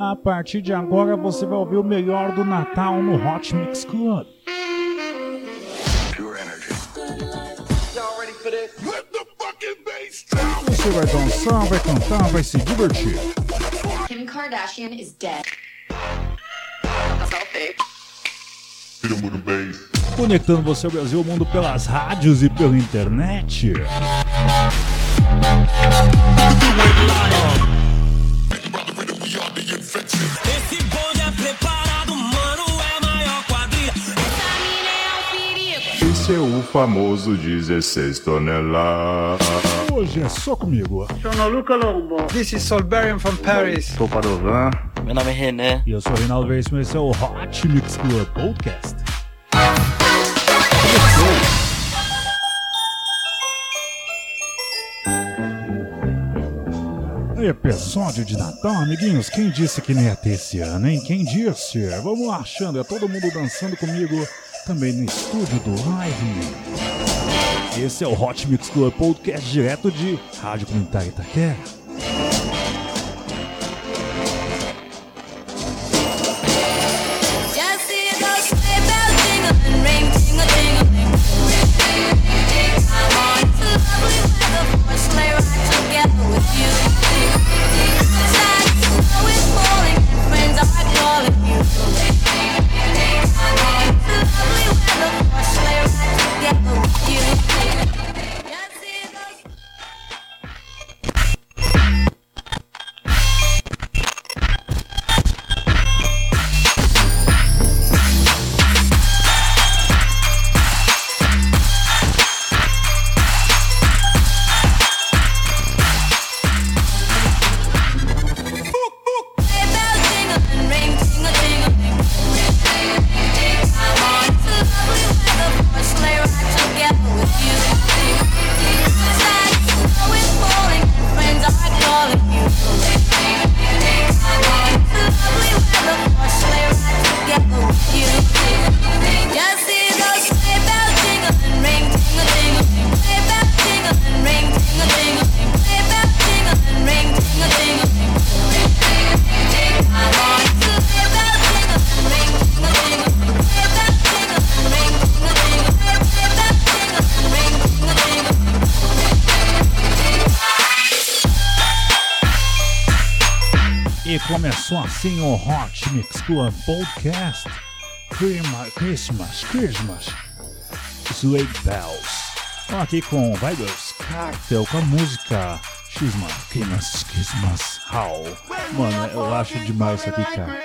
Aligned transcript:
A 0.00 0.14
partir 0.14 0.62
de 0.62 0.72
agora 0.72 1.16
você 1.16 1.44
vai 1.44 1.58
ouvir 1.58 1.76
o 1.76 1.82
melhor 1.82 2.32
do 2.32 2.44
Natal 2.44 3.02
no 3.02 3.16
Hot 3.16 3.52
Mix 3.52 3.84
Club. 3.84 4.24
Você 10.66 10.90
vai 10.90 11.06
dançar, 11.06 11.64
vai 11.66 11.80
cantar, 11.80 12.28
vai 12.28 12.44
se 12.44 12.58
divertir. 12.58 13.18
Kim 14.06 14.24
Kardashian 14.24 14.90
is 14.90 15.14
dead. 15.14 15.42
Conectando 20.16 20.62
você 20.62 20.86
ao 20.86 20.92
Brasil 20.92 21.18
e 21.18 21.22
ao 21.22 21.24
mundo 21.24 21.44
pelas 21.44 21.86
rádios 21.86 22.44
e 22.44 22.48
pela 22.48 22.78
internet. 22.78 23.72
Famoso 36.72 37.34
16 37.34 38.18
toneladas. 38.20 39.46
Hoje 39.92 40.20
é 40.20 40.28
só 40.28 40.54
comigo. 40.54 41.06
This 42.32 42.52
is 42.52 42.62
Solberian 42.62 43.18
from 43.18 43.36
Paris. 43.36 43.94
Meu 45.04 45.14
nome 45.14 45.30
é 45.30 45.32
René. 45.32 45.82
E 45.86 45.92
eu 45.92 46.00
sou 46.00 46.12
o 46.12 46.16
Reinaldo 46.16 46.48
Veríssimo 46.48 46.78
e 46.78 46.82
esse 46.82 46.96
é 46.96 47.00
o 47.00 47.10
Hot 47.10 47.68
Mix 47.68 47.96
Club 47.96 48.26
Podcast. 48.28 48.96
Episódio 57.40 58.24
de 58.24 58.36
Natal, 58.36 58.74
amiguinhos. 58.82 59.30
Quem 59.30 59.48
disse 59.48 59.80
que 59.80 59.94
nem 59.94 60.04
ia 60.04 60.16
ter 60.16 60.30
esse 60.30 60.60
ano, 60.60 60.86
hein? 60.86 61.00
Quem 61.06 61.24
disse? 61.24 61.86
Vamos 62.02 62.26
lá, 62.26 62.38
achando. 62.38 62.78
É 62.78 62.84
todo 62.84 63.08
mundo 63.08 63.32
dançando 63.32 63.76
comigo 63.76 64.26
também 64.68 64.92
no 64.92 65.06
estúdio 65.06 65.58
do 65.60 65.70
Live. 65.88 67.82
Esse 67.82 68.04
é 68.04 68.06
o 68.06 68.12
Hot 68.12 68.46
Mix 68.46 68.68
Club 68.68 68.92
Podcast 68.92 69.50
direto 69.50 69.90
de 69.90 70.18
Rádio 70.42 70.66
Comunitária 70.66 71.08
Itaquera. 71.08 71.56
Começou 164.68 164.84
assim 164.84 165.18
o 165.22 165.34
Hot 165.34 165.92
Mix 165.94 166.20
Club 166.20 166.52
Podcast. 166.66 167.48
Christmas, 168.10 169.44
Christmas, 169.44 170.08
Sleigh 171.10 171.48
Bells. 171.64 172.06
Estamos 172.60 172.82
aqui 172.84 173.00
com 173.00 173.32
Vibers 173.34 173.94
Cartel 173.98 174.66
com 174.70 174.76
a 174.76 174.80
música 174.82 175.58
Xmas, 175.88 176.32
Christmas, 176.50 177.02
Christmas, 177.04 177.80
How. 177.90 178.24
Mano, 178.74 179.06
eu 179.14 179.34
acho 179.34 179.58
demais 179.60 180.00
isso 180.00 180.10
aqui, 180.10 180.24
cara. 180.36 180.62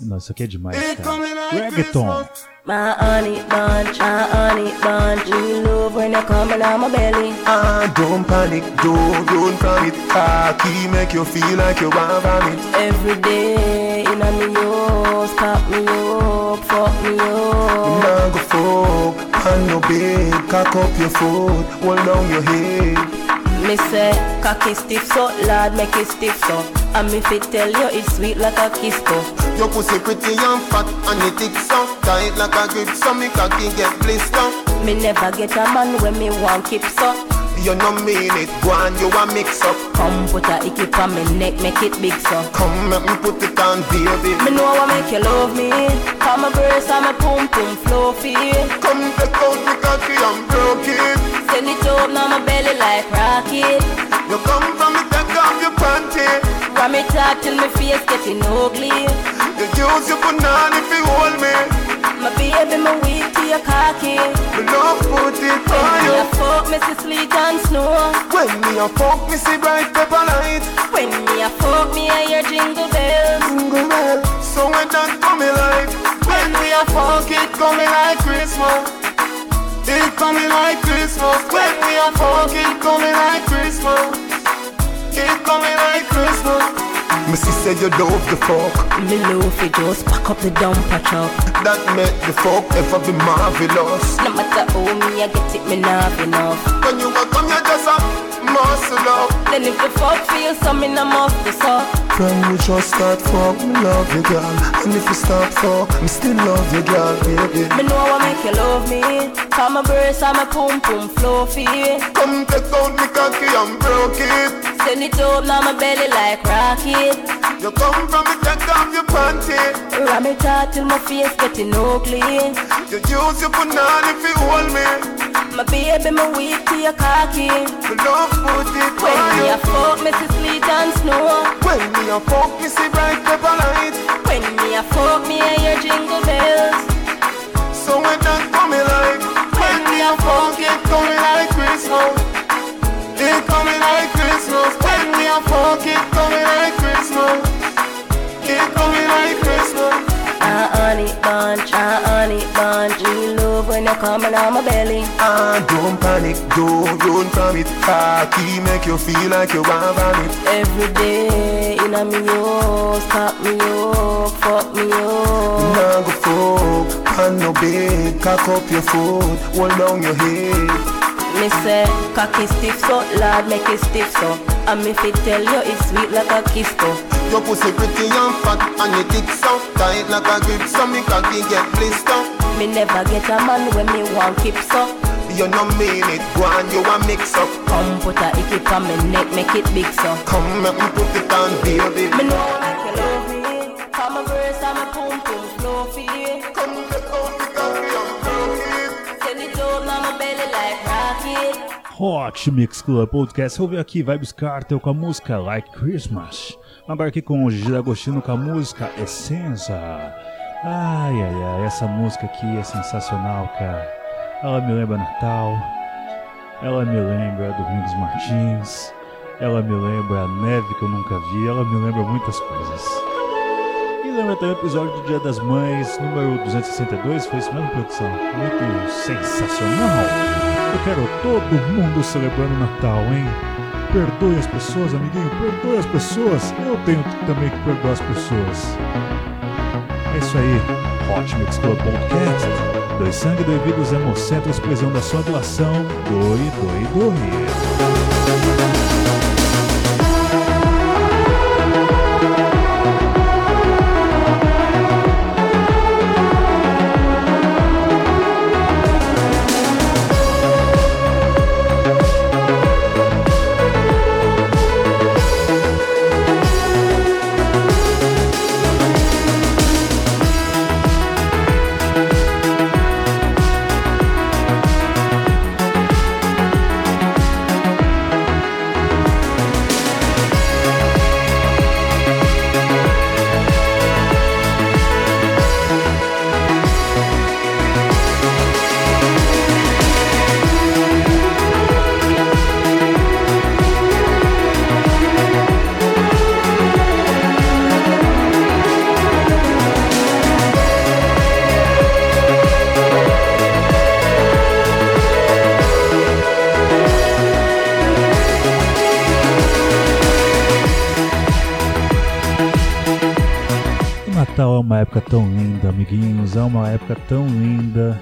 Nossa, 0.00 0.24
isso 0.24 0.32
aqui 0.32 0.42
é 0.42 0.46
demais, 0.46 0.76
cara. 0.96 1.50
Reggaeton. 1.52 2.28
My 2.64 2.94
honey 3.00 3.42
bunch, 3.48 3.98
my 3.98 4.22
honey 4.30 4.72
bunch. 4.82 5.28
You 5.28 5.62
love 5.62 5.96
when 5.96 6.12
you 6.12 6.22
coming 6.22 6.62
on 6.62 6.80
my 6.80 6.88
belly. 6.90 7.34
Ah, 7.44 7.92
don't 7.96 8.24
panic, 8.24 8.62
don't, 8.82 9.26
don't 9.26 9.58
panic. 9.58 9.94
Cocky 10.08 10.86
make 10.88 11.12
you 11.12 11.24
feel 11.24 11.56
like 11.56 11.80
you 11.80 11.90
want 11.90 12.22
vomit. 12.22 12.58
Every 13.04 13.20
day 13.20 14.04
in 14.04 14.22
a 14.22 14.30
me 14.38 14.54
house, 14.54 15.34
pop 15.34 15.68
me 15.68 15.78
up, 15.88 16.62
fuck 16.70 16.94
me 17.02 17.18
up. 17.18 17.98
Now 17.98 18.30
go 18.30 18.38
fuck, 18.46 19.46
on 19.46 19.66
no 19.66 19.80
bed, 19.80 20.48
cock 20.48 20.76
up 20.76 20.96
your 21.00 21.08
foot, 21.10 21.66
hold 21.82 21.96
down 22.06 22.30
your 22.30 22.42
head. 22.42 23.66
Me 23.66 23.76
say, 23.90 24.12
cocky 24.40 24.74
stiff 24.74 25.04
so, 25.08 25.26
lad 25.48 25.74
make 25.74 25.96
it 25.96 26.06
stiff 26.06 26.38
so. 26.46 26.62
And 26.94 27.10
me 27.10 27.20
fit 27.22 27.42
tell 27.50 27.68
you 27.68 27.88
it's 27.90 28.14
sweet 28.14 28.36
like 28.36 28.56
a 28.56 28.70
kiss 28.70 28.94
so. 28.94 29.18
Your 29.58 29.68
pussy 29.68 29.98
pretty 29.98 30.38
and 30.38 30.62
fat, 30.70 30.86
and 31.10 31.22
it 31.26 31.34
thick 31.40 31.58
so 31.58 31.98
tight 32.02 32.38
like 32.38 32.54
a 32.54 32.72
grip, 32.72 32.94
so 32.94 33.12
me 33.14 33.30
cocky 33.30 33.66
get 33.74 33.98
blister. 33.98 34.46
Me 34.84 34.94
never 34.94 35.36
get 35.36 35.50
a 35.56 35.64
man 35.74 36.00
when 36.00 36.16
me 36.20 36.30
want 36.30 36.64
keep 36.66 36.84
so. 36.84 37.31
You 37.62 37.76
no 37.76 37.94
mean 38.02 38.34
it, 38.34 38.50
go 38.60 38.74
on, 38.74 38.98
you 38.98 39.06
a 39.06 39.22
mix 39.30 39.62
up. 39.62 39.78
Come 39.94 40.26
put 40.26 40.50
a 40.50 40.58
icky 40.66 40.90
on 40.98 41.14
me 41.14 41.22
neck, 41.38 41.54
make 41.62 41.78
it 41.78 41.94
big 42.02 42.18
so. 42.18 42.42
Come 42.50 42.90
make 42.90 43.06
me 43.06 43.14
put 43.22 43.38
it 43.38 43.54
on, 43.54 43.86
baby. 43.86 44.34
Me 44.42 44.50
know 44.50 44.66
I 44.66 44.90
make 44.90 45.12
you 45.14 45.22
love 45.22 45.54
me. 45.54 45.70
Come 46.18 46.42
my 46.42 46.50
breast 46.50 46.90
and 46.90 47.06
my 47.06 47.14
pum 47.14 47.46
pum 47.46 47.76
fluffy. 47.86 48.34
Come 48.82 49.14
take 49.14 49.38
out 49.38 49.58
me 49.62 49.74
cocky 49.78 50.18
and 50.18 50.42
broke 50.50 50.90
it. 50.90 51.18
Send 51.54 51.70
it 51.70 51.86
up 51.86 52.10
now 52.10 52.34
my 52.34 52.42
belly 52.42 52.74
like 52.82 53.06
rocket. 53.14 53.78
You 54.26 54.42
come 54.42 54.66
from 54.74 54.98
me, 54.98 55.02
take 55.14 55.30
off 55.38 55.54
your 55.62 55.74
panty. 55.78 56.26
Ram 56.74 56.98
it 56.98 57.14
up 57.14 57.40
till 57.46 57.54
my 57.54 57.68
face 57.78 58.02
getting 58.10 58.42
ugly. 58.42 58.90
You 58.90 59.66
use 59.70 60.10
your 60.10 60.18
banana 60.18 60.82
if 60.82 60.90
you 60.90 61.06
hold 61.06 61.38
me. 61.38 61.91
My 62.02 62.30
baby, 62.36 62.76
my 62.82 62.94
weak 63.02 63.26
to 63.34 63.42
your 63.46 63.62
cocky. 63.62 64.18
Me 64.54 64.62
love 64.66 65.00
put 65.06 65.38
it 65.38 65.60
When 65.66 65.82
on 65.82 66.02
me 66.02 66.14
a 66.18 66.24
fuck, 66.36 66.64
me 66.70 66.78
see 66.82 66.96
sleet 67.02 67.32
and 67.32 67.58
snow. 67.66 68.12
When 68.30 68.50
me 68.62 68.78
a 68.78 68.88
fuck, 68.98 69.30
me 69.30 69.36
see 69.36 69.58
bright 69.58 69.92
pepper 69.94 70.22
light. 70.26 70.62
When 70.92 71.10
me 71.26 71.42
a 71.42 71.50
fuck, 71.50 71.94
me 71.94 72.10
hear 72.10 72.42
jingle 72.42 72.88
bells. 72.90 73.42
Jingle 73.46 73.88
bell, 73.88 74.18
so 74.42 74.70
when 74.70 74.88
that 74.90 75.18
coming 75.22 75.54
like. 75.54 75.90
When 76.26 76.52
me 76.58 76.70
a 76.74 76.84
fuck, 76.90 77.30
it 77.30 77.50
coming 77.58 77.90
like 77.90 78.18
Christmas. 78.22 78.86
It 79.86 80.16
coming 80.16 80.48
like 80.48 80.78
Christmas. 80.82 81.38
When 81.50 81.72
me 81.82 81.94
a 81.98 82.08
fuck, 82.18 82.50
it 82.54 82.80
coming 82.80 83.12
like 83.12 83.44
Christmas. 83.46 84.14
It 85.14 85.36
coming 85.44 85.76
like 85.76 86.06
Christmas. 86.06 86.91
Me 87.28 87.36
see 87.36 87.52
say 87.62 87.74
you 87.80 87.88
love 88.00 88.24
the 88.30 88.36
fuck. 88.36 88.74
Me 89.08 89.16
love 89.18 89.62
it, 89.62 89.72
just 89.74 90.04
pack 90.06 90.30
up 90.30 90.38
the 90.38 90.50
dumper 90.50 91.00
truck. 91.06 91.32
That 91.64 91.80
make 91.96 92.12
the 92.26 92.34
fuck 92.42 92.66
ever 92.76 92.98
be 93.04 93.12
marvelous. 93.12 94.18
No 94.18 94.30
matter 94.34 94.64
how 94.72 94.84
me 94.84 95.22
I 95.22 95.28
get 95.28 95.54
it, 95.54 95.64
me 95.68 95.76
not 95.76 96.12
enough. 96.20 96.60
When 96.84 96.98
you 97.00 97.08
a 97.08 97.22
come, 97.30 97.48
you 97.48 97.60
just 97.62 97.88
a 97.88 97.96
muscle 98.44 99.08
up. 99.08 99.30
Then 99.50 99.64
if 99.64 99.76
the 99.78 99.90
fuck 99.98 100.20
feel 100.28 100.54
something, 100.56 100.96
I 100.98 101.04
must 101.04 101.38
be 101.44 101.52
so. 101.52 101.84
From 102.16 102.52
we 102.52 102.58
just 102.58 102.92
start 102.92 103.22
fuck, 103.22 103.56
me 103.64 103.72
love 103.80 104.12
you, 104.14 104.22
girl. 104.22 104.56
And 104.84 104.92
if 104.92 105.08
you 105.08 105.14
start 105.14 105.52
fuck, 105.54 105.88
me 106.02 106.08
still 106.08 106.36
love 106.36 106.68
you, 106.74 106.82
girl, 106.82 107.16
baby. 107.24 107.64
Me 107.76 107.82
know 107.88 107.96
I 107.96 108.18
make 108.20 108.44
you 108.44 108.52
love 108.52 108.84
me. 108.90 109.32
Come 109.48 109.76
a 109.76 109.82
burst 109.82 110.22
and 110.22 110.36
my 110.36 110.44
pum 110.44 110.80
pum 110.80 111.08
flow 111.08 111.46
for 111.46 111.60
you. 111.60 112.00
Come 112.12 112.44
take 112.46 112.68
out 112.72 112.92
me 112.92 113.06
cocky 113.14 113.48
and 113.48 113.78
broke 113.80 114.20
it. 114.20 114.71
Send 114.92 115.04
it 115.04 115.18
up 115.20 115.46
now 115.46 115.62
my 115.62 115.72
belly 115.72 116.06
like 116.06 116.44
rocket. 116.44 117.16
You 117.64 117.72
come 117.72 118.06
from 118.12 118.28
me, 118.28 118.36
take 118.44 118.68
off 118.68 118.92
your 118.92 119.08
panty. 119.08 119.56
Ram 120.04 120.26
it 120.26 120.44
out 120.44 120.70
till 120.70 120.84
my 120.84 120.98
face 120.98 121.34
getting 121.36 121.72
ugly. 121.72 122.20
You 122.92 123.00
use 123.00 123.40
your 123.40 123.48
banana 123.48 124.12
if 124.12 124.20
you 124.20 124.36
hold 124.36 124.68
me. 124.68 124.84
My 125.56 125.64
baby, 125.64 126.10
my 126.10 126.28
weak 126.36 126.66
to 126.66 126.76
your 126.76 126.92
cocky. 126.92 127.48
Me 127.48 127.94
love 128.04 128.36
put 128.36 128.68
it 128.68 128.92
When 129.00 129.20
me 129.40 129.48
a 129.48 129.56
fuck, 129.64 129.96
me 130.04 130.12
see 130.12 130.28
sleet 130.36 130.68
and 130.68 130.92
snow. 131.00 131.40
When 131.64 131.80
me 131.96 132.10
a 132.12 132.20
fuck, 132.20 132.60
me 132.60 132.68
see 132.68 132.90
bright 132.92 133.24
pepper 133.24 133.48
light. 133.48 133.96
When 134.28 134.44
me 134.60 134.76
a 134.76 134.82
fuck, 134.92 135.26
me 135.26 135.40
a 135.40 135.56
hear 135.56 135.80
jingle 135.80 136.20
bells. 136.20 136.84
So 137.72 137.96
when 137.96 138.20
that 138.20 138.51
you 153.92 154.00
coming 154.00 154.34
on 154.34 154.54
my 154.54 154.64
belly. 154.64 155.02
Ah, 155.18 155.64
don't 155.68 156.00
panic, 156.00 156.36
don't 156.56 156.98
run 157.04 157.28
from 157.30 157.56
it. 157.56 157.66
Cocky 157.84 158.60
make 158.60 158.86
you 158.86 158.96
feel 158.98 159.28
like 159.30 159.52
you 159.52 159.62
want 159.62 159.96
vomit. 159.96 160.32
Every 160.46 160.92
day 160.94 161.76
in 161.76 161.94
a 161.94 162.04
me 162.04 162.26
house, 162.26 163.04
cock 163.10 163.36
me 163.42 163.58
up, 163.60 164.30
fuck 164.40 164.74
me 164.74 164.86
up. 164.92 165.60
Now 165.76 166.02
go 166.06 166.12
fuck, 166.24 167.18
on 167.18 167.38
no 167.38 167.52
bed, 167.52 168.20
cock 168.20 168.48
up 168.48 168.70
your 168.70 168.82
foot, 168.82 169.38
hold 169.56 169.72
down 169.78 170.02
your 170.02 170.14
head. 170.14 170.70
Me 171.40 171.48
say, 171.64 171.84
cocky 172.14 172.46
stiff 172.46 172.78
so, 172.80 172.98
lad 173.18 173.48
make 173.48 173.66
it 173.68 173.80
stiff 173.80 174.10
so. 174.16 174.38
And 174.68 174.84
me 174.84 174.92
fit 174.92 175.14
tell 175.26 175.42
you 175.42 175.60
it's 175.64 175.88
sweet 175.88 176.10
like 176.10 176.30
a 176.30 176.42
kiss 176.50 176.68
so. 176.78 176.90
Your 177.30 177.40
pussy 177.40 177.72
pretty 177.72 178.06
and 178.06 178.34
fat, 178.44 178.60
and 178.78 178.92
your 178.94 179.08
dick 179.08 179.28
so 179.30 179.58
tight 179.74 180.06
like 180.08 180.28
a 180.28 180.44
grip, 180.44 180.68
so 180.68 180.86
me 180.86 181.02
cocky 181.02 181.40
get 181.48 181.66
blister. 181.72 182.41
Me 182.58 182.66
never 182.66 183.04
get 183.04 183.28
a 183.28 183.36
man 183.44 183.74
when 183.74 183.86
me 183.86 184.02
want 184.14 184.38
keep 184.38 184.54
so. 184.54 184.86
You 185.34 185.48
no 185.48 185.64
mean 185.78 186.04
it, 186.12 186.20
go 186.36 186.44
on, 186.44 186.70
you 186.70 186.84
a 186.84 186.98
mix 187.06 187.34
up. 187.34 187.48
Come 187.66 188.00
put 188.00 188.20
a 188.20 188.28
icky 188.36 188.64
on 188.66 188.82
me 188.86 189.10
neck, 189.10 189.32
make 189.32 189.54
it 189.54 189.64
big 189.72 189.86
so. 189.86 190.14
Come 190.26 190.62
make 190.62 190.74
me 190.74 190.88
put 190.92 191.16
it 191.16 191.32
on, 191.32 191.50
baby. 191.64 192.14
Me 192.16 192.24
know 192.28 192.60
make 192.60 192.84
you 192.84 192.92
love 193.00 193.28
me. 193.32 193.42
Come 193.92 194.16
and 194.18 194.28
me 194.28 194.84
pum 194.92 195.20
pum 195.22 195.44
flow 195.58 195.84
for 195.86 196.00
you. 196.00 196.42
Come 196.52 196.84
take 196.92 197.10
out 197.16 197.32
the 197.38 197.46
cocky 197.56 197.96
and 197.96 198.12
broke 198.22 198.60
it. 198.76 199.22
Send 199.24 199.40
it 199.40 199.56
now 199.56 200.00
my 200.02 200.18
belly 200.18 200.52
like 200.52 200.84
rocket. 200.86 201.56
Hot 201.84 202.50
Mix 202.52 202.82
Club 202.82 203.08
Podcast. 203.08 203.60
Ouviu 203.62 203.80
aqui 203.80 204.02
Vibes 204.02 204.32
Cartel 204.32 204.78
com 204.78 204.90
a 204.90 204.94
música 204.94 205.38
Like 205.38 205.70
Christmas. 205.72 206.56
Agora 206.86 207.08
aqui 207.08 207.22
com 207.22 207.44
o 207.44 207.50
Gigi 207.50 207.74
Agostino 207.74 208.20
com 208.20 208.32
a 208.32 208.36
música 208.36 208.90
Essenza. 208.98 210.14
Ai, 210.64 211.20
ai, 211.20 211.42
ai, 211.42 211.64
essa 211.64 211.88
música 211.88 212.26
aqui 212.26 212.56
é 212.56 212.62
sensacional, 212.62 213.48
cara. 213.58 213.84
Ela 214.44 214.60
me 214.60 214.72
lembra 214.74 214.96
Natal. 214.96 215.58
Ela 216.62 216.84
me 216.84 217.00
lembra 217.00 217.50
Domingos 217.50 217.92
Martins. 217.94 218.94
Ela 219.40 219.60
me 219.60 219.74
lembra 219.74 220.20
a 220.20 220.28
neve 220.28 220.74
que 220.76 220.84
eu 220.84 220.88
nunca 220.88 221.18
vi. 221.18 221.48
Ela 221.48 221.64
me 221.64 221.84
lembra 221.84 222.04
muitas 222.04 222.38
coisas. 222.38 223.02
E 224.04 224.10
lembra 224.12 224.36
também 224.36 224.54
o 224.54 224.58
episódio 224.60 224.92
do 225.00 225.02
Dia 225.08 225.18
das 225.18 225.40
Mães, 225.40 225.98
número 225.98 226.44
262. 226.44 227.26
Foi 227.26 227.40
isso 227.40 227.52
mesmo, 227.52 227.68
produção? 227.70 228.08
Muito 228.08 228.92
sensacional. 228.92 230.04
Eu 230.74 230.84
quero 230.84 231.08
todo 231.22 231.72
mundo 231.72 232.04
celebrando 232.04 232.54
o 232.54 232.58
Natal, 232.60 233.02
hein? 233.12 233.26
Perdoe 233.92 234.38
as 234.38 234.46
pessoas, 234.46 234.94
amiguinho, 234.94 235.28
perdoe 235.40 235.78
as 235.78 235.86
pessoas. 235.86 236.54
Eu 236.64 236.78
tenho 236.84 237.02
também 237.26 237.50
que 237.50 237.58
perdoar 237.64 237.94
as 237.94 238.00
pessoas. 238.00 238.78
É 240.14 240.18
isso 240.18 240.36
aí, 240.36 240.60
Hot 241.16 241.36
Mix 241.36 241.58
Club 241.58 241.78
Podcast. 241.78 242.48
Doe 242.98 243.12
sangue, 243.12 243.44
doe 243.44 243.58
vida, 243.60 243.80
os 243.80 243.92
hemocentros, 243.92 244.58
precisam 244.58 244.92
da 244.92 245.00
sua 245.00 245.22
doação. 245.22 245.72
Doe, 246.08 246.50
doe, 246.60 246.86
doe. 246.94 248.81
É 316.34 316.40
uma 316.40 316.70
época 316.70 316.96
tão 317.08 317.26
linda. 317.26 318.00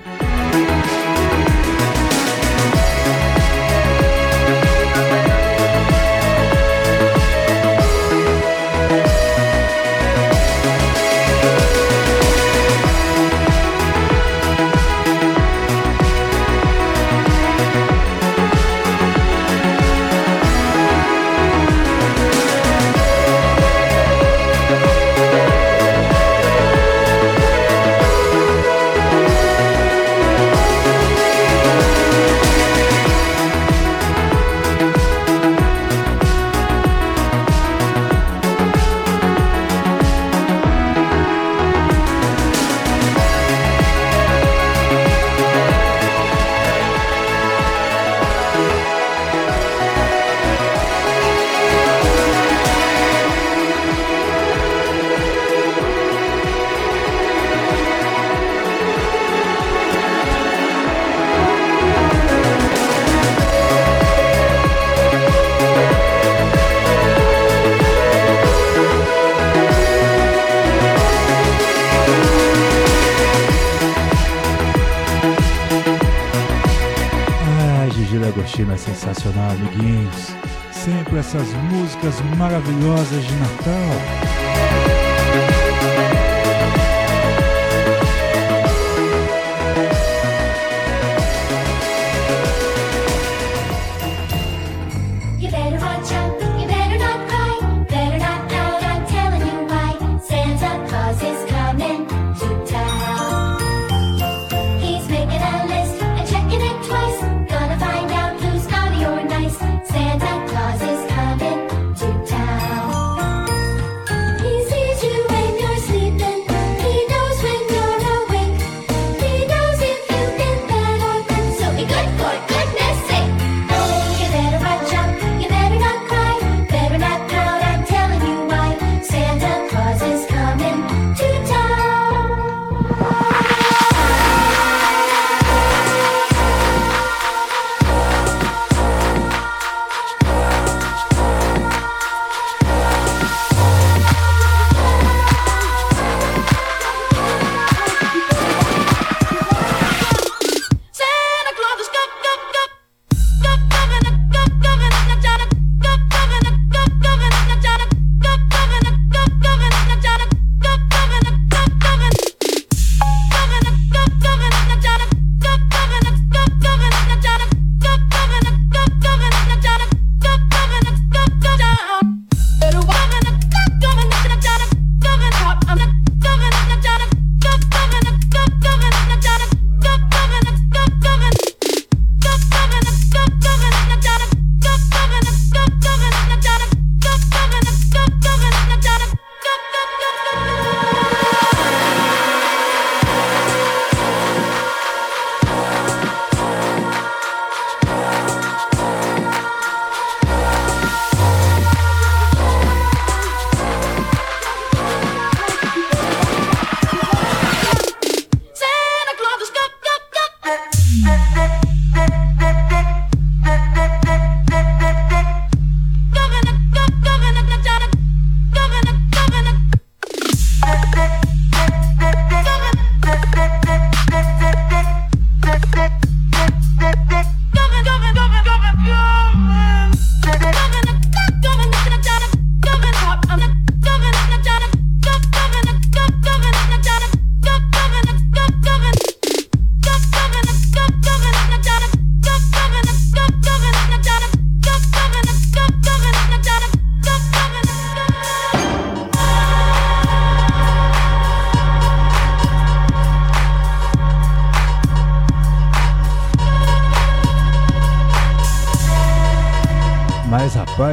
músicas 82.10 82.36
maravilhosas 82.36 83.29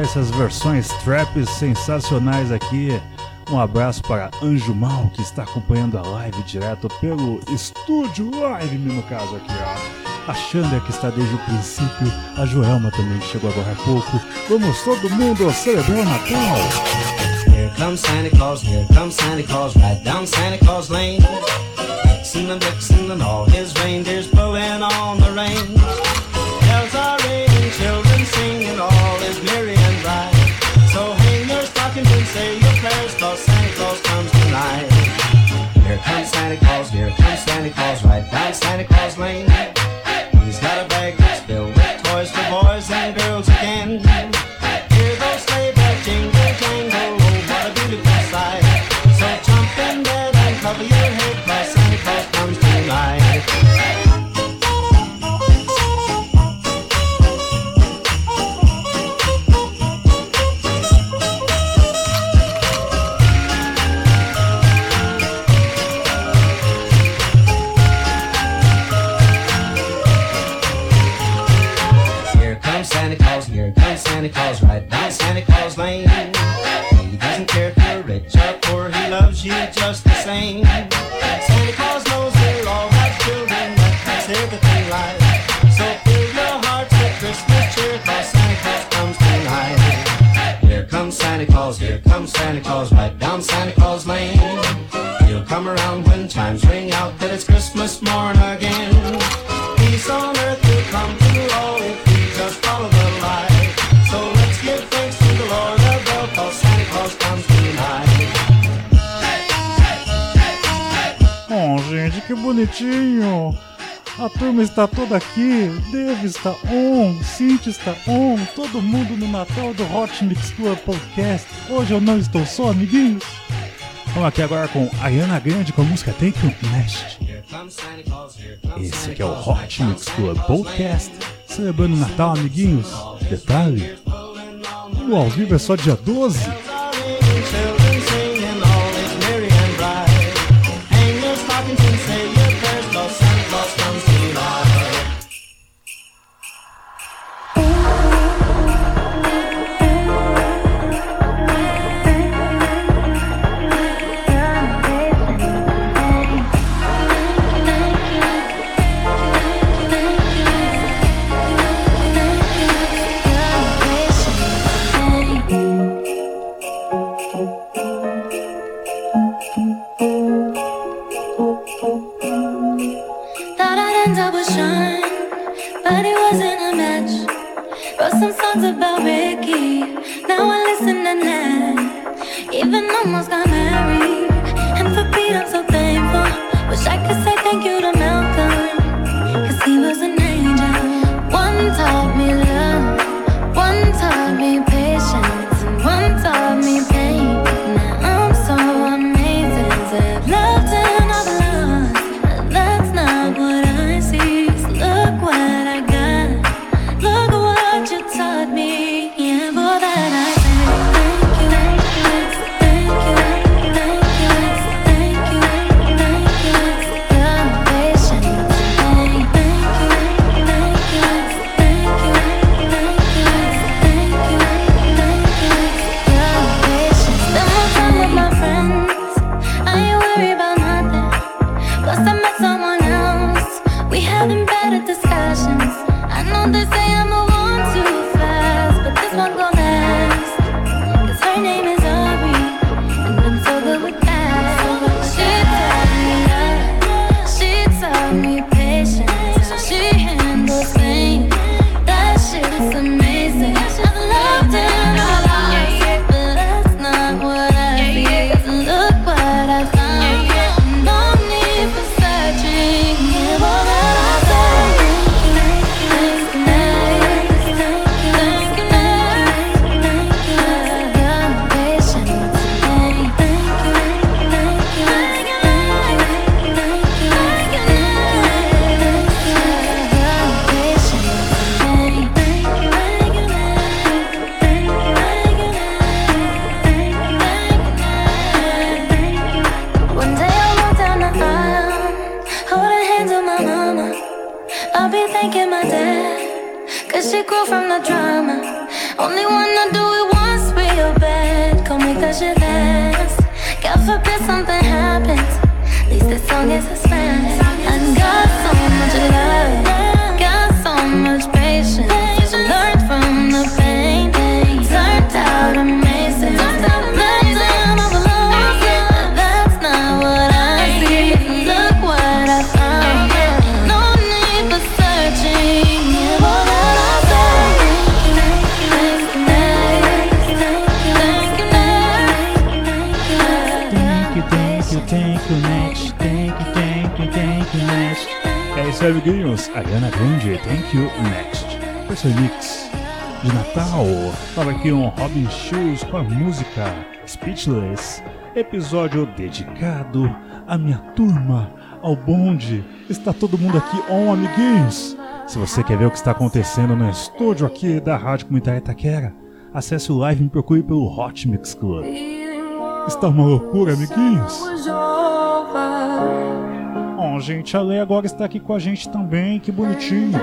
essas 0.08 0.30
versões 0.30 0.88
trap 1.04 1.44
sensacionais 1.44 2.50
aqui. 2.50 2.98
Um 3.50 3.60
abraço 3.60 4.02
para 4.02 4.30
Anjo 4.42 4.74
Mal, 4.74 5.10
que 5.12 5.20
está 5.20 5.42
acompanhando 5.42 5.98
a 5.98 6.02
live 6.02 6.42
direto 6.44 6.88
pelo 6.98 7.40
estúdio 7.52 8.30
live, 8.30 8.78
no 8.78 9.02
caso 9.02 9.36
aqui, 9.36 9.52
ó. 9.52 10.30
A 10.30 10.34
Xander, 10.34 10.80
que 10.80 10.90
está 10.90 11.10
desde 11.10 11.34
o 11.34 11.38
princípio. 11.40 12.10
A 12.38 12.46
Joelma 12.46 12.90
também, 12.90 13.18
que 13.18 13.26
chegou 13.26 13.50
agora 13.50 13.72
há 13.72 13.74
pouco. 13.84 14.20
Vamos 14.48 14.82
todo 14.82 15.10
mundo 15.10 15.52
celebrar 15.52 15.98
o 15.98 16.04
Natal! 16.04 16.56
Here 17.54 17.70
comes 17.76 18.00
Santa 18.00 18.30
Claus, 18.34 18.62
here 18.62 18.86
comes 18.94 19.14
Santa 19.14 19.42
Claus, 19.42 19.74
right 19.76 20.02
down 20.04 20.26
Santa 20.26 20.56
Claus 20.64 20.88
Lane. 20.88 21.22
And 22.34 23.10
and 23.10 23.22
all 23.22 23.44
his 23.46 23.74
reindeers 23.82 24.26
blowing 24.26 24.82
on 24.82 25.18
the 25.18 25.32
rain. 25.32 25.74
Bells 26.60 26.94
are 26.94 27.18
ringing, 27.26 27.70
children 27.72 28.24
singing 28.24 28.80
all 28.80 28.97
can 31.98 32.12
please 32.12 32.28
say 32.28 32.58
your 32.58 32.72
prayers, 32.74 33.14
cause 33.14 33.40
Santa 33.40 33.74
Claus 33.74 34.00
comes 34.02 34.30
tonight. 34.30 34.88
Here 35.84 35.98
comes 35.98 36.30
Santa 36.30 36.56
Claus, 36.56 36.90
here 36.90 37.10
comes 37.10 37.40
Santa 37.40 37.70
Claus, 37.70 38.04
right 38.04 38.30
down 38.30 38.54
Santa 38.54 38.84
Claus 38.84 39.18
Lane. 39.18 39.77
está 114.78 114.86
toda 114.86 115.16
aqui, 115.16 115.68
Dave 115.90 116.24
está 116.24 116.54
on, 116.70 117.20
Cinti 117.24 117.68
está 117.68 117.96
on, 118.06 118.38
todo 118.54 118.80
mundo 118.80 119.16
no 119.16 119.26
Natal 119.26 119.74
do 119.74 119.82
Hot 119.92 120.24
Mix 120.24 120.52
Tour 120.52 120.76
Podcast. 120.76 121.48
Hoje 121.68 121.94
eu 121.94 122.00
não 122.00 122.16
estou 122.16 122.46
só, 122.46 122.70
amiguinhos. 122.70 123.24
Vamos 124.14 124.28
aqui 124.28 124.40
agora 124.40 124.68
com 124.68 124.88
Ariana 125.02 125.40
Grande 125.40 125.72
com 125.72 125.82
a 125.82 125.84
música 125.84 126.12
Take 126.12 126.46
You 126.46 126.54
Nest". 126.70 127.18
Esse 128.80 129.10
aqui 129.10 129.20
é 129.20 129.24
o 129.24 129.32
Hot 129.32 129.82
Mix 129.82 130.04
Tour 130.04 130.46
Podcast, 130.46 131.10
celebrando 131.48 131.96
o 131.96 131.98
Natal, 131.98 132.36
amiguinhos. 132.36 132.86
Detalhe, 133.28 133.98
o 135.10 135.16
ao 135.16 135.28
vivo 135.28 135.56
é 135.56 135.58
só 135.58 135.74
dia 135.74 135.96
12. 135.96 136.38
children 136.38 138.00
singing 138.02 138.62
all 138.62 138.90
is 138.94 139.12
merry 139.26 139.48
and 139.48 139.76
bright. 139.76 140.08
Say 142.06 142.37
agora 344.48 344.56
aqui 344.56 344.72
um 344.72 344.88
Robin 344.88 345.28
Shoes 345.30 345.84
com 345.84 345.98
a 345.98 346.02
música 346.02 346.74
Speechless, 347.06 348.02
episódio 348.34 349.04
dedicado 349.14 350.14
à 350.46 350.56
minha 350.56 350.78
turma, 350.96 351.50
ao 351.82 351.94
bonde. 351.94 352.64
Está 352.88 353.12
todo 353.12 353.36
mundo 353.36 353.58
aqui 353.58 353.76
on, 353.92 354.14
amiguinhos! 354.14 354.96
Se 355.26 355.38
você 355.38 355.62
quer 355.62 355.76
ver 355.76 355.86
o 355.86 355.90
que 355.90 355.98
está 355.98 356.12
acontecendo 356.12 356.74
no 356.74 356.88
estúdio 356.88 357.46
aqui 357.46 357.78
da 357.78 357.96
Rádio 357.96 358.26
Comunitária 358.26 358.58
Itaquera, 358.58 359.14
acesse 359.52 359.92
o 359.92 359.98
live 359.98 360.20
e 360.20 360.24
me 360.24 360.30
procure 360.30 360.62
pelo 360.62 360.98
Hot 360.98 361.28
Mix 361.28 361.54
Club. 361.54 361.84
Está 362.86 363.08
uma 363.08 363.26
loucura, 363.26 363.74
amiguinhos? 363.74 364.40
Bom, 366.96 367.20
gente, 367.20 367.54
a 367.54 367.60
Lei 367.60 367.80
agora 367.80 368.06
está 368.06 368.24
aqui 368.24 368.40
com 368.40 368.54
a 368.54 368.58
gente 368.58 368.88
também, 368.88 369.40
que 369.40 369.52
bonitinho! 369.52 370.18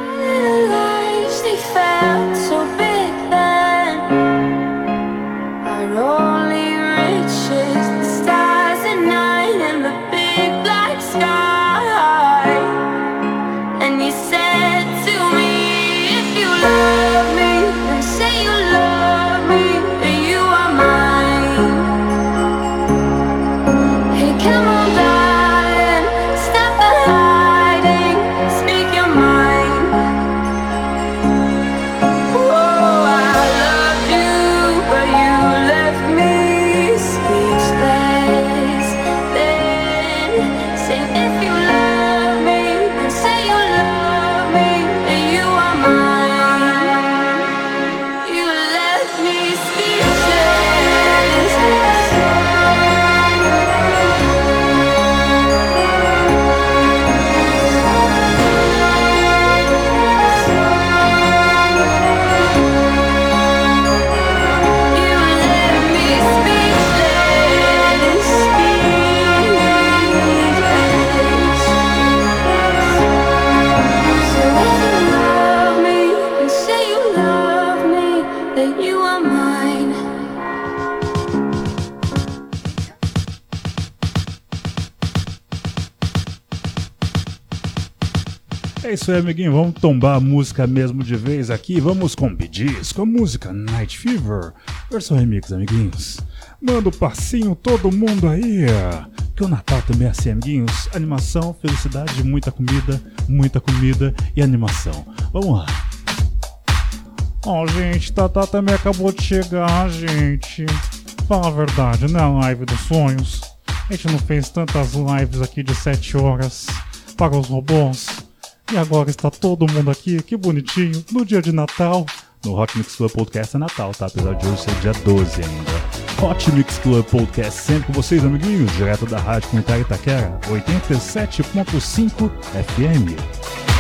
Isso 88.95 89.11
aí, 89.11 89.19
amiguinho. 89.19 89.51
Vamos 89.51 89.75
tombar 89.75 90.15
a 90.15 90.19
música 90.19 90.65
mesmo 90.65 91.03
de 91.03 91.15
vez 91.15 91.51
aqui. 91.51 91.79
Vamos 91.79 92.15
com 92.15 92.33
BDs, 92.33 92.91
com 92.93 93.01
a 93.01 93.05
música 93.05 93.51
Night 93.51 93.97
Fever. 93.97 94.53
Versão 94.89 95.17
remix, 95.17 95.51
amiguinhos. 95.51 96.19
Manda 96.61 96.89
o 96.89 96.97
passinho 96.97 97.55
todo 97.55 97.91
mundo 97.91 98.27
aí. 98.27 98.65
Que 99.35 99.43
o 99.43 99.47
Natal 99.47 99.81
também 99.81 100.07
é 100.07 100.11
assim, 100.11 100.31
amiguinhos. 100.31 100.89
Animação, 100.93 101.53
felicidade, 101.61 102.23
muita 102.23 102.51
comida, 102.51 103.01
muita 103.27 103.59
comida 103.59 104.15
e 104.35 104.41
animação. 104.41 105.05
Vamos 105.33 105.59
lá. 105.59 105.65
Ó, 107.45 107.67
gente, 107.67 108.13
Tata 108.13 108.47
também 108.47 108.73
acabou 108.73 109.11
de 109.11 109.21
chegar, 109.21 109.89
gente. 109.89 110.65
Fala 111.27 111.47
a 111.47 111.51
verdade, 111.51 112.11
né? 112.11 112.21
Live 112.21 112.65
dos 112.65 112.79
sonhos. 112.79 113.41
A 113.67 113.93
gente 113.93 114.07
não 114.07 114.19
fez 114.19 114.49
tantas 114.49 114.93
lives 114.93 115.41
aqui 115.41 115.61
de 115.61 115.75
7 115.75 116.17
horas 116.17 116.67
para 117.17 117.37
os 117.37 117.47
robôs. 117.47 118.07
E 118.71 118.77
agora 118.77 119.09
está 119.09 119.29
todo 119.29 119.71
mundo 119.71 119.91
aqui, 119.91 120.21
que 120.23 120.35
bonitinho, 120.35 121.03
no 121.11 121.23
dia 121.23 121.41
de 121.41 121.51
Natal. 121.51 122.05
No 122.43 122.59
Hot 122.59 122.77
Mix 122.77 122.95
Club 122.95 123.11
Podcast 123.11 123.55
é 123.55 123.59
Natal, 123.59 123.91
tá? 123.93 124.05
Apesar 124.05 124.33
de 124.35 124.47
hoje 124.47 124.61
ser 124.61 124.75
dia 124.75 124.91
12 125.03 125.41
ainda. 125.41 125.71
Hot 126.21 126.51
Mix 126.51 126.77
Club 126.79 127.05
Podcast 127.05 127.61
sempre 127.61 127.87
com 127.87 127.93
vocês, 127.93 128.23
amiguinhos, 128.23 128.71
direto 128.73 129.05
da 129.05 129.19
Rádio 129.19 129.49
Comunitária 129.49 129.81
Itaquera, 129.81 130.39
87.5 130.47 132.31
FM. 132.53 133.74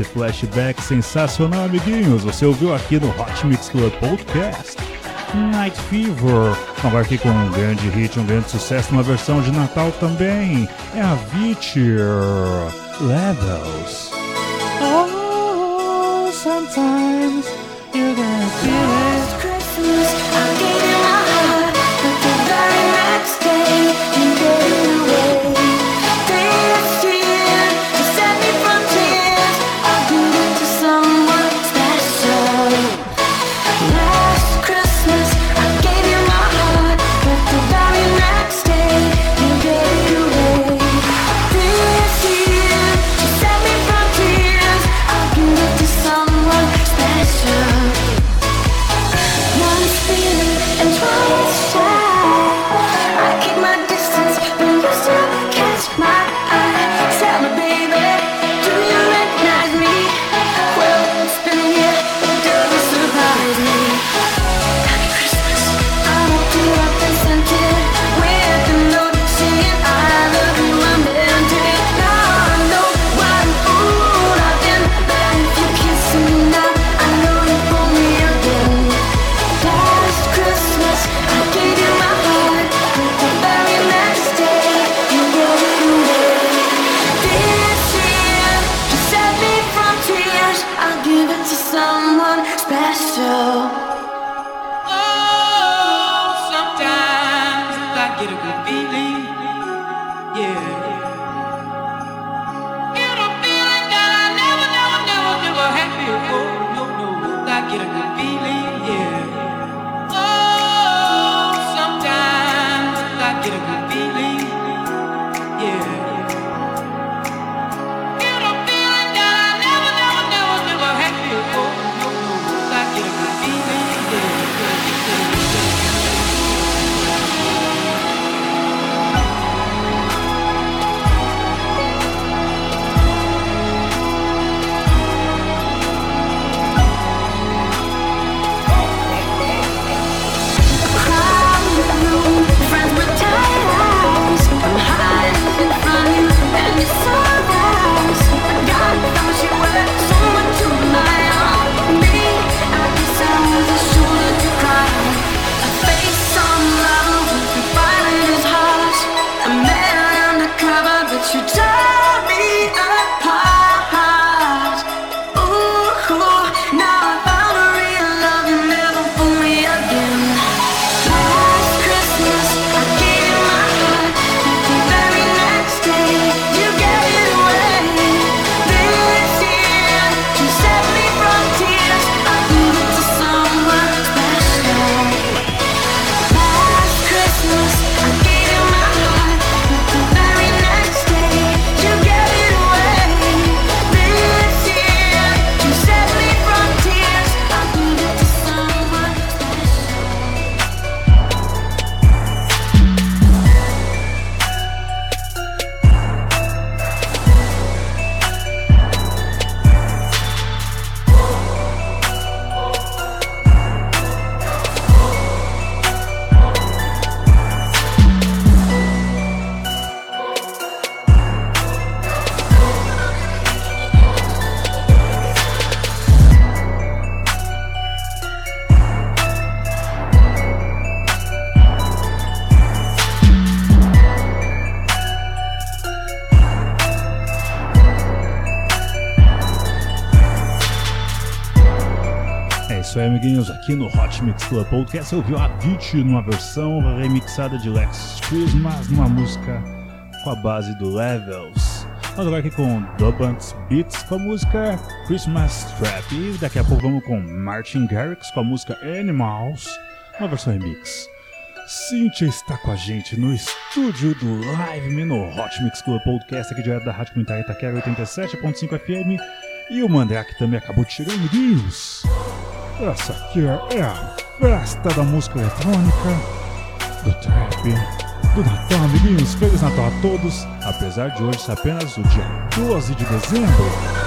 Esse 0.00 0.04
flashback, 0.04 0.82
sensacional, 0.82 1.64
amiguinhos. 1.64 2.24
Você 2.24 2.46
ouviu 2.46 2.74
aqui 2.74 2.98
no 2.98 3.08
Hot 3.10 3.46
Mix 3.46 3.68
Club 3.68 3.92
Podcast. 3.94 4.76
Night 5.52 5.78
Fever. 5.82 6.56
Agora 6.82 7.04
aqui 7.04 7.18
com 7.18 7.28
um 7.28 7.50
grande 7.50 7.88
hit, 7.90 8.18
um 8.18 8.24
grande 8.24 8.50
sucesso, 8.50 8.90
uma 8.92 9.02
versão 9.02 9.40
de 9.40 9.52
Natal 9.52 9.92
também. 10.00 10.68
É 10.94 11.00
a 11.00 11.12
Avicii 11.12 11.96
Levels. 13.00 14.10
Oh, 14.82 16.32
sometimes 16.32 17.46
feel 17.92 18.10
it. 18.10 18.99
Mix 244.22 244.44
Club 244.44 244.66
Podcast, 244.68 245.14
eu 245.14 245.22
vi 245.22 245.34
a 245.34 245.44
Avicii 245.44 246.04
numa 246.04 246.20
versão 246.22 246.80
remixada 246.98 247.56
de 247.58 247.70
Lex 247.70 248.20
Christmas, 248.28 248.88
numa 248.88 249.08
música 249.08 249.62
com 250.22 250.30
a 250.30 250.36
base 250.36 250.74
do 250.78 250.94
Levels. 250.94 251.86
Vamos 252.10 252.26
agora 252.26 252.38
aqui 252.40 252.50
com 252.50 252.82
Dubants 252.98 253.54
Beats 253.68 254.02
com 254.02 254.16
a 254.16 254.18
música 254.18 254.78
Christmas 255.06 255.64
Trap. 255.78 256.12
E 256.12 256.36
daqui 256.38 256.58
a 256.58 256.64
pouco 256.64 256.82
vamos 256.82 257.04
com 257.04 257.20
Martin 257.20 257.86
Garrix 257.86 258.30
com 258.32 258.40
a 258.40 258.44
música 258.44 258.78
Animals, 258.82 259.66
uma 260.18 260.28
versão 260.28 260.52
remix. 260.52 261.08
Cíntia 261.66 262.26
está 262.26 262.58
com 262.58 262.72
a 262.72 262.76
gente 262.76 263.18
no 263.18 263.32
estúdio 263.32 264.14
do 264.16 264.40
Live 264.52 264.88
Me 264.88 265.04
no 265.04 265.28
Hot 265.28 265.62
Mix 265.62 265.80
Club 265.82 266.02
Podcast, 266.02 266.52
aqui 266.52 266.62
direto 266.62 266.84
da 266.84 266.92
Rádio 266.92 267.14
Comunitária 267.14 267.42
Itaquera 267.42 267.80
87.5 267.80 268.78
FM. 268.78 269.20
E 269.70 269.82
o 269.82 269.88
Mandrake 269.88 270.36
também 270.36 270.58
acabou 270.58 270.84
de 270.84 270.92
chegar, 270.92 271.14
amiguinhos. 271.14 272.02
Essa 272.82 273.12
aqui 273.12 273.44
é 273.44 273.82
a 273.82 274.16
festa 274.38 274.88
da 274.94 275.02
música 275.02 275.38
eletrônica, 275.38 276.08
do 277.04 277.12
trap, 277.20 277.62
do 278.34 278.42
Natal, 278.42 278.84
amiguinhos. 278.84 279.34
Feliz 279.34 279.60
Natal 279.60 279.88
a 279.88 280.00
todos, 280.00 280.46
apesar 280.64 281.08
de 281.08 281.22
hoje 281.22 281.40
ser 281.40 281.52
apenas 281.52 281.98
o 281.98 282.02
dia 282.04 282.24
12 282.56 282.94
de 282.94 283.04
dezembro. 283.04 283.99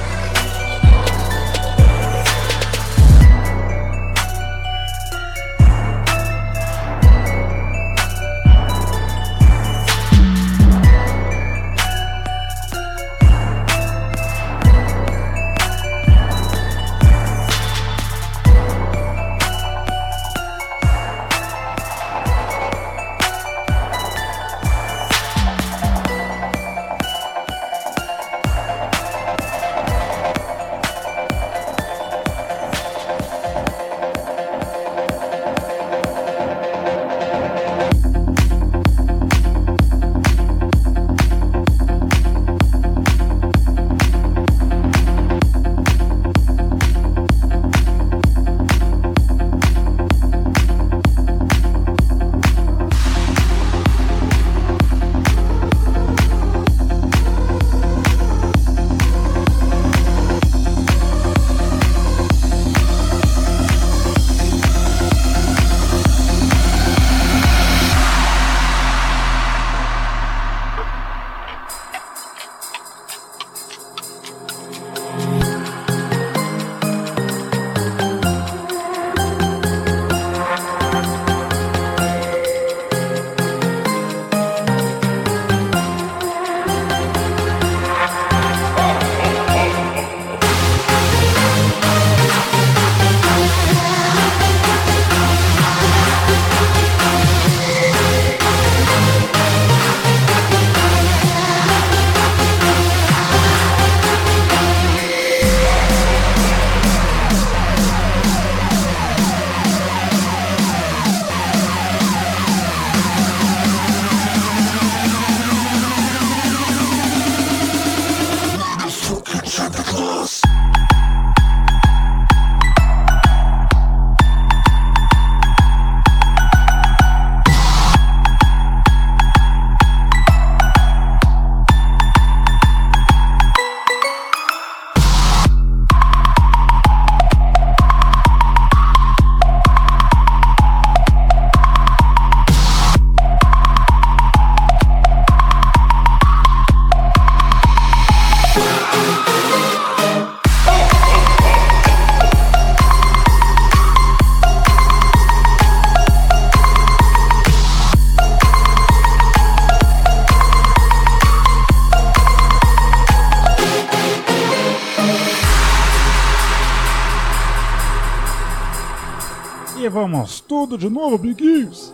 Vamos 169.89 170.41
tudo 170.41 170.77
de 170.77 170.89
novo, 170.89 171.15
amiguinhos. 171.15 171.93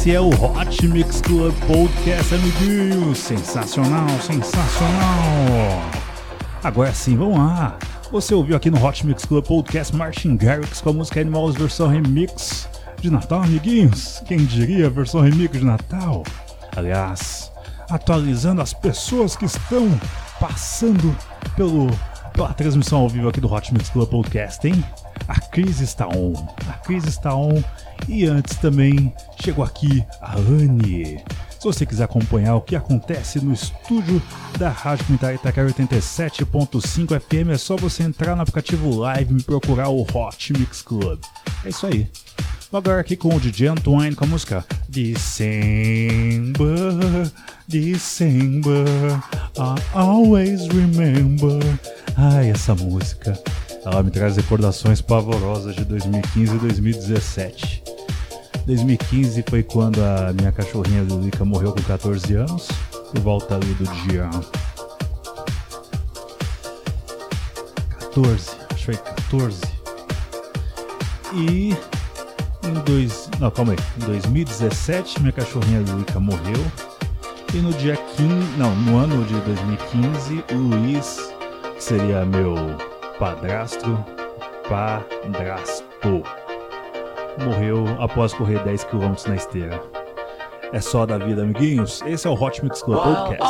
Esse 0.00 0.12
é 0.12 0.20
o 0.20 0.30
Hot 0.30 0.88
Mix 0.88 1.20
Club 1.20 1.54
Podcast, 1.66 2.34
amiguinhos. 2.34 3.18
Sensacional, 3.18 4.08
sensacional. 4.22 5.82
Agora 6.64 6.90
sim, 6.94 7.18
vamos 7.18 7.36
lá. 7.36 7.78
Você 8.10 8.34
ouviu 8.34 8.56
aqui 8.56 8.70
no 8.70 8.82
Hot 8.82 9.06
Mix 9.06 9.26
Club 9.26 9.44
Podcast 9.44 9.94
Martin 9.94 10.38
Garrix 10.38 10.80
com 10.80 10.88
a 10.88 10.92
música 10.94 11.20
Animals 11.20 11.54
versão 11.54 11.86
remix 11.86 12.66
de 12.98 13.10
Natal, 13.10 13.42
amiguinhos. 13.42 14.22
Quem 14.24 14.38
diria 14.38 14.88
versão 14.88 15.20
remix 15.20 15.58
de 15.58 15.66
Natal? 15.66 16.22
Aliás, 16.74 17.52
atualizando 17.90 18.62
as 18.62 18.72
pessoas 18.72 19.36
que 19.36 19.44
estão 19.44 19.86
passando 20.40 21.14
pelo, 21.56 21.88
pela 22.32 22.54
transmissão 22.54 23.00
ao 23.00 23.08
vivo 23.10 23.28
aqui 23.28 23.38
do 23.38 23.52
Hot 23.52 23.70
Mix 23.74 23.90
Club 23.90 24.08
Podcast, 24.08 24.66
hein? 24.66 24.82
A 25.28 25.38
crise 25.38 25.84
está 25.84 26.08
on, 26.08 26.32
a 26.70 26.72
crise 26.78 27.10
está 27.10 27.34
on. 27.34 27.62
E 28.08 28.24
antes 28.26 28.56
também 28.56 29.12
chegou 29.42 29.64
aqui 29.64 30.04
a 30.20 30.36
Anne. 30.36 31.22
Se 31.60 31.64
você 31.64 31.84
quiser 31.84 32.04
acompanhar 32.04 32.56
o 32.56 32.60
que 32.62 32.74
acontece 32.74 33.38
no 33.38 33.52
estúdio 33.52 34.22
da 34.58 34.70
Rádio 34.70 35.04
Comunitária 35.04 35.36
Itaquera 35.36 35.68
87.5 35.68 37.20
FM, 37.20 37.50
é 37.52 37.58
só 37.58 37.76
você 37.76 38.02
entrar 38.02 38.34
no 38.34 38.40
aplicativo 38.42 38.96
Live 38.96 39.30
e 39.30 39.34
me 39.34 39.42
procurar 39.42 39.90
o 39.90 40.00
Hot 40.02 40.52
Mix 40.54 40.80
Club. 40.80 41.20
É 41.64 41.68
isso 41.68 41.86
aí. 41.86 42.08
Vou 42.70 42.78
agora 42.78 43.00
aqui 43.00 43.16
com 43.16 43.34
o 43.34 43.40
DJ 43.40 43.68
Antoine 43.68 44.14
com 44.14 44.24
a 44.24 44.28
música 44.28 44.64
December, 44.88 46.54
December, 47.68 48.86
I 49.58 49.74
always 49.92 50.66
remember. 50.68 51.58
Ai, 52.16 52.50
essa 52.50 52.74
música. 52.74 53.38
Ela 53.90 54.04
me 54.04 54.10
traz 54.12 54.36
recordações 54.36 55.00
pavorosas 55.00 55.74
de 55.74 55.84
2015 55.84 56.54
e 56.54 56.58
2017. 56.58 57.82
2015 58.64 59.44
foi 59.50 59.64
quando 59.64 60.00
a 60.00 60.32
minha 60.32 60.52
cachorrinha 60.52 61.02
Lilica 61.02 61.44
morreu 61.44 61.72
com 61.72 61.82
14 61.82 62.34
anos, 62.34 62.68
por 63.10 63.20
volta 63.20 63.56
ali 63.56 63.74
do 63.74 63.84
dia 64.06 64.30
14, 67.98 68.50
acho 68.72 68.76
que 68.76 68.84
foi 68.84 68.96
14. 68.96 69.60
E 71.34 71.74
em 72.62 72.74
dois, 72.86 73.28
não, 73.40 73.50
calma 73.50 73.72
aí, 73.72 73.78
em 74.00 74.06
2017 74.06 75.20
minha 75.20 75.32
cachorrinha 75.32 75.80
Lilica 75.80 76.20
morreu. 76.20 76.64
E 77.52 77.56
no 77.56 77.72
dia 77.72 77.96
15, 77.96 78.28
não, 78.56 78.72
no 78.76 78.96
ano 78.98 79.24
de 79.24 79.34
2015, 79.40 80.44
o 80.52 80.56
Luiz, 80.56 81.18
que 81.74 81.82
seria 81.82 82.24
meu 82.24 82.54
padrasto, 83.20 84.02
padrasto, 84.66 86.22
morreu 87.44 87.84
após 88.00 88.32
correr 88.32 88.64
10 88.64 88.84
km 88.84 89.12
na 89.28 89.36
esteira. 89.36 89.78
É 90.72 90.80
só 90.80 91.04
da 91.04 91.18
vida, 91.18 91.42
amiguinhos. 91.42 92.00
Esse 92.06 92.26
é 92.26 92.30
o 92.30 92.32
Hot 92.32 92.64
Mix 92.64 92.82
Club 92.82 93.02
Podcast. 93.02 93.44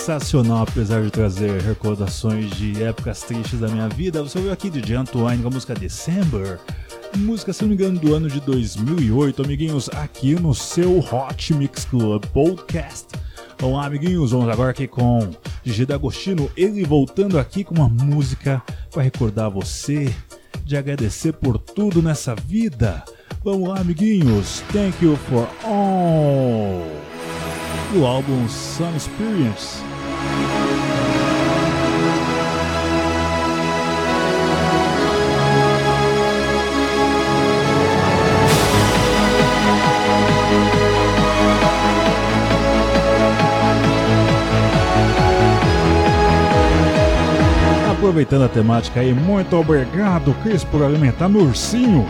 Sensacional, 0.00 0.62
apesar 0.62 1.02
de 1.02 1.10
trazer 1.10 1.60
recordações 1.60 2.50
de 2.52 2.82
épocas 2.82 3.20
tristes 3.20 3.60
da 3.60 3.68
minha 3.68 3.86
vida. 3.86 4.22
Você 4.22 4.38
ouviu 4.38 4.52
aqui 4.52 4.70
de 4.70 4.94
Antoine 4.94 5.42
com 5.42 5.48
a 5.48 5.50
música 5.50 5.74
December, 5.74 6.58
música, 7.18 7.52
se 7.52 7.60
não 7.62 7.68
me 7.68 7.74
engano, 7.74 7.98
do 7.98 8.14
ano 8.14 8.26
de 8.26 8.40
2008, 8.40 9.42
amiguinhos, 9.42 9.90
aqui 9.90 10.34
no 10.34 10.54
seu 10.54 11.00
Hot 11.00 11.52
Mix 11.52 11.84
Club 11.84 12.24
Podcast. 12.26 13.08
Olá, 13.62 13.84
amiguinhos, 13.84 14.30
vamos 14.30 14.48
agora 14.48 14.70
aqui 14.70 14.88
com 14.88 15.30
Gigi 15.62 15.84
D'Agostino, 15.84 16.50
ele 16.56 16.82
voltando 16.84 17.38
aqui 17.38 17.62
com 17.62 17.74
uma 17.74 17.88
música 17.88 18.62
para 18.90 19.02
recordar 19.02 19.50
você, 19.50 20.10
de 20.64 20.78
agradecer 20.78 21.34
por 21.34 21.58
tudo 21.58 22.00
nessa 22.00 22.34
vida. 22.34 23.04
Vamos 23.44 23.68
lá, 23.68 23.80
amiguinhos, 23.80 24.62
Thank 24.72 25.04
You 25.04 25.16
For 25.28 25.46
All 25.62 27.10
do 27.92 28.06
álbum 28.06 28.48
Sun 28.48 28.94
Experience. 28.96 29.89
Aproveitando 48.10 48.44
a 48.44 48.48
temática 48.48 49.00
aí, 49.00 49.14
muito 49.14 49.56
obrigado, 49.56 50.34
Cris, 50.42 50.64
por 50.64 50.82
alimentar 50.82 51.28
meu 51.28 51.42
ursinho. 51.42 52.06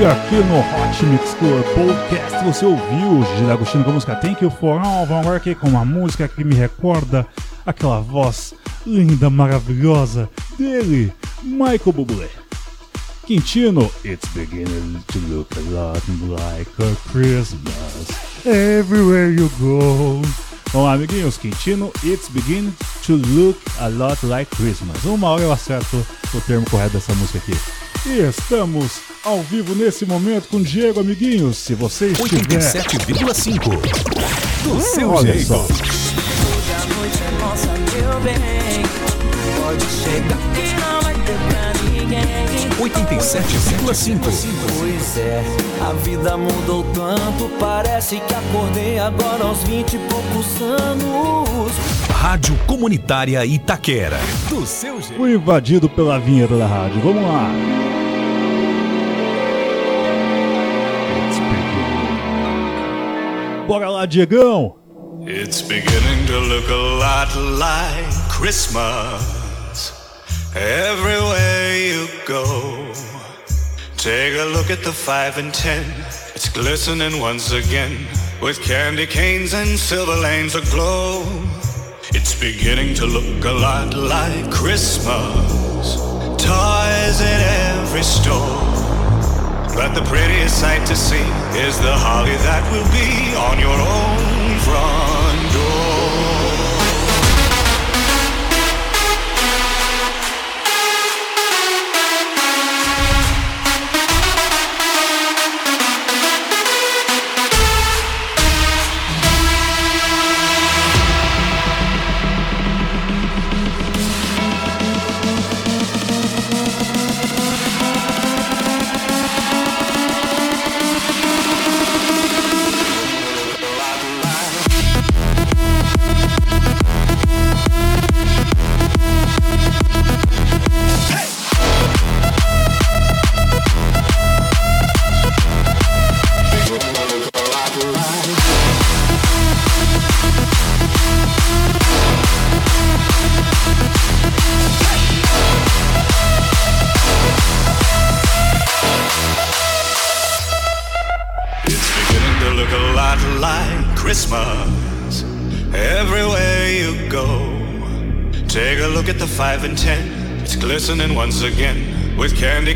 E 0.00 0.02
aqui 0.02 0.36
no 0.36 0.60
Hot 0.60 1.04
Mix 1.04 1.34
Club 1.34 1.62
Podcast 1.74 2.42
você 2.42 2.64
ouviu 2.64 3.18
o 3.18 3.22
Gigi 3.22 3.44
D'Agostino 3.44 3.84
com 3.84 3.90
a 3.90 3.92
música 3.92 4.16
Thank 4.16 4.42
You 4.42 4.50
For 4.50 4.80
All. 4.80 5.04
Vamos 5.04 5.26
agora 5.26 5.36
aqui 5.36 5.54
com 5.54 5.68
uma 5.68 5.84
música 5.84 6.26
que 6.26 6.42
me 6.42 6.54
recorda 6.54 7.26
aquela 7.66 8.00
voz 8.00 8.54
linda, 8.86 9.28
maravilhosa 9.28 10.26
dele, 10.56 11.12
Michael 11.42 11.92
Bublé. 11.92 12.30
Quintino, 13.26 13.92
It's 14.02 14.26
beginning 14.32 15.04
to 15.08 15.18
look 15.28 15.54
a 15.54 15.60
lot 15.70 16.00
like 16.30 16.70
a 16.78 16.96
Christmas 17.12 18.46
everywhere 18.46 19.30
you 19.30 19.50
go. 19.60 20.22
Vamos 20.72 20.86
lá, 20.86 20.94
amiguinhos, 20.94 21.36
Quintino, 21.36 21.92
It's 22.02 22.30
beginning 22.30 22.72
to 23.04 23.16
look 23.16 23.60
a 23.78 23.88
lot 23.88 24.16
like 24.24 24.50
Christmas. 24.56 25.04
Uma 25.04 25.28
hora 25.28 25.42
eu 25.42 25.52
acerto 25.52 26.02
o 26.32 26.40
termo 26.40 26.64
correto 26.70 26.94
dessa 26.94 27.14
música 27.16 27.36
aqui. 27.36 27.52
E 28.06 28.20
estamos 28.20 29.00
ao 29.22 29.42
vivo 29.42 29.74
nesse 29.74 30.06
momento 30.06 30.48
com 30.48 30.62
Diego, 30.62 31.00
amiguinhos. 31.00 31.58
Se 31.58 31.74
você 31.74 32.06
estiver... 32.06 32.58
87,5 32.58 33.60
do 34.64 34.80
seu 34.80 35.10
Olha 35.10 35.34
jeito. 35.34 35.48
só. 35.48 35.64
Hoje 35.64 36.72
a 36.72 36.86
noite 36.94 37.18
é 37.22 37.30
nossa, 37.40 37.66
meu 37.66 38.20
bem. 38.20 38.82
Pode 39.62 39.84
chegar 39.84 40.38
que 40.54 40.74
não 40.80 41.02
vai 41.02 41.14
ter 41.14 41.36
pra 41.50 41.72
ninguém. 41.90 42.70
87,5 42.80 44.18
Pois 44.78 45.18
é, 45.18 45.44
a 45.82 45.92
vida 45.92 46.38
mudou 46.38 46.82
tanto. 46.94 47.50
Parece 47.60 48.18
que 48.20 48.34
acordei 48.34 48.98
agora 48.98 49.44
aos 49.44 49.62
vinte 49.64 49.96
e 49.96 49.98
poucos 49.98 50.62
anos. 50.62 51.70
Rádio 52.10 52.58
Comunitária 52.66 53.44
Itaquera. 53.44 54.18
Do 54.48 54.64
seu 54.66 55.02
jeito. 55.02 55.16
Fui 55.16 55.34
invadido 55.34 55.86
pela 55.88 56.18
vinheta 56.18 56.56
da 56.56 56.66
rádio. 56.66 57.00
Vamos 57.02 57.22
lá. 57.22 57.50
Bora 63.70 63.88
lá, 63.88 64.04
Diegão. 64.04 64.74
It's 65.28 65.62
beginning 65.62 66.26
to 66.26 66.40
look 66.40 66.68
a 66.68 66.74
lot 66.74 67.32
like 67.56 68.28
Christmas 68.28 69.92
everywhere 70.56 71.76
you 71.78 72.08
go. 72.26 72.42
Take 73.96 74.36
a 74.40 74.46
look 74.46 74.72
at 74.72 74.82
the 74.82 74.90
five 74.90 75.38
and 75.38 75.54
ten. 75.54 75.84
It's 76.34 76.48
glistening 76.48 77.20
once 77.20 77.52
again 77.52 78.08
with 78.42 78.60
candy 78.60 79.06
canes 79.06 79.54
and 79.54 79.78
silver 79.78 80.16
lanes 80.16 80.56
aglow. 80.56 81.22
It's 82.12 82.34
beginning 82.34 82.94
to 82.96 83.06
look 83.06 83.44
a 83.44 83.52
lot 83.52 83.94
like 83.94 84.50
Christmas. 84.50 85.94
Toys 86.42 87.20
in 87.20 87.40
every 87.78 88.02
store. 88.02 88.89
But 89.74 89.94
the 89.94 90.02
prettiest 90.02 90.60
sight 90.60 90.86
to 90.86 90.96
see 90.96 91.26
is 91.58 91.78
the 91.78 91.94
holly 91.94 92.36
that 92.48 92.62
will 92.72 92.88
be 92.90 93.34
on 93.36 93.58
your 93.58 93.78
own 93.78 94.58
front 94.60 95.09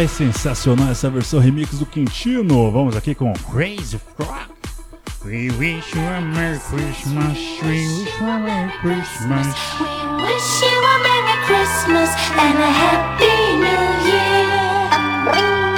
Ai, 0.00 0.08
sensacional 0.08 0.88
essa 0.88 1.10
versão 1.10 1.38
remix 1.38 1.78
do 1.78 1.84
Quintino. 1.84 2.72
Vamos 2.72 2.96
aqui 2.96 3.14
com 3.14 3.34
Crazy 3.52 4.00
Frog. 4.16 4.48
We 5.26 5.50
wish 5.58 5.94
you 5.94 6.00
a 6.00 6.22
Merry 6.22 6.58
Christmas. 6.58 7.36
We 7.62 7.68
wish 7.68 8.18
you 8.18 8.26
a 8.26 8.38
Merry 8.38 8.72
Christmas. 8.78 9.46
Wish 10.22 10.62
you 10.62 10.80
a 10.86 10.98
Merry 11.02 11.36
Christmas 11.44 12.08
and 12.32 12.56
a 12.62 12.70
Happy 12.70 13.58
New 13.58 13.90
Year. 14.08 15.69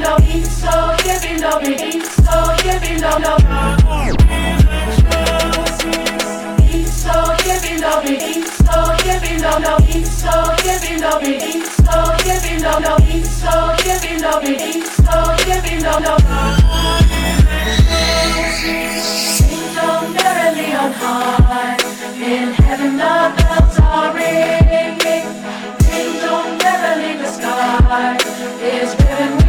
no 0.00 0.16
so 0.48 0.96
here 1.02 1.20
be 1.20 1.36
no 1.38 1.60
relief, 1.60 2.04
so 2.24 2.36
here 2.62 2.80
be 2.80 2.96
no 3.00 3.18
no. 3.18 3.36
So 6.86 7.12
here 7.42 7.60
be 7.60 7.80
no 7.80 8.00
relief, 8.00 8.46
so 8.64 8.76
here 9.02 9.20
be 9.20 9.36
no 9.40 9.58
no 9.58 9.76
so 10.04 10.32
here 10.62 10.80
be 10.80 10.96
no 11.00 11.18
relief, 11.20 11.66
so 11.84 11.96
here 12.24 12.40
be 12.40 12.62
no 12.62 12.78
no 12.78 12.96
so 13.24 13.52
here 13.82 14.00
be 14.00 14.16
no 14.20 14.40
relief, 14.40 14.86
so 15.04 15.16
here 15.44 15.62
be 15.62 15.82
no 15.82 15.98
no. 15.98 16.16
Saints 19.36 19.76
on 19.78 20.14
high, 20.94 21.76
in 22.16 22.52
heaven 22.54 22.96
the 22.96 23.32
bells 23.36 23.78
are 23.80 24.14
ringing. 24.14 25.26
Angels 25.92 26.62
merrily 26.62 27.18
the 27.18 27.26
sky 27.26 28.16
is 28.62 28.94
given. 28.94 29.39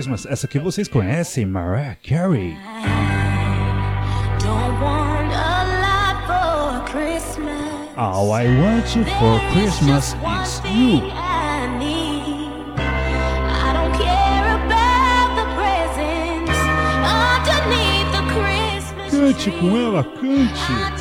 Christmas, 0.00 0.24
essa 0.24 0.48
que 0.48 0.58
vocês 0.58 0.88
conhecem, 0.88 1.44
Mariah 1.44 1.94
Carey. 2.02 2.56
All 7.98 8.32
I 8.32 8.46
want 8.62 8.96
you 8.96 9.04
for 9.04 9.38
Christmas 9.52 10.14
is 10.42 10.62
you. 10.64 11.02
Cante 19.10 19.50
com 19.50 19.76
ela, 19.76 20.02
cante. 20.02 21.00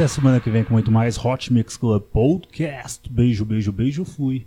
Até 0.00 0.08
semana 0.08 0.40
que 0.40 0.48
vem 0.48 0.64
com 0.64 0.72
muito 0.72 0.90
mais 0.90 1.22
Hot 1.22 1.52
Mix 1.52 1.76
Club 1.76 2.02
Podcast. 2.04 3.06
Beijo, 3.12 3.44
beijo, 3.44 3.70
beijo. 3.70 4.02
Fui. 4.02 4.46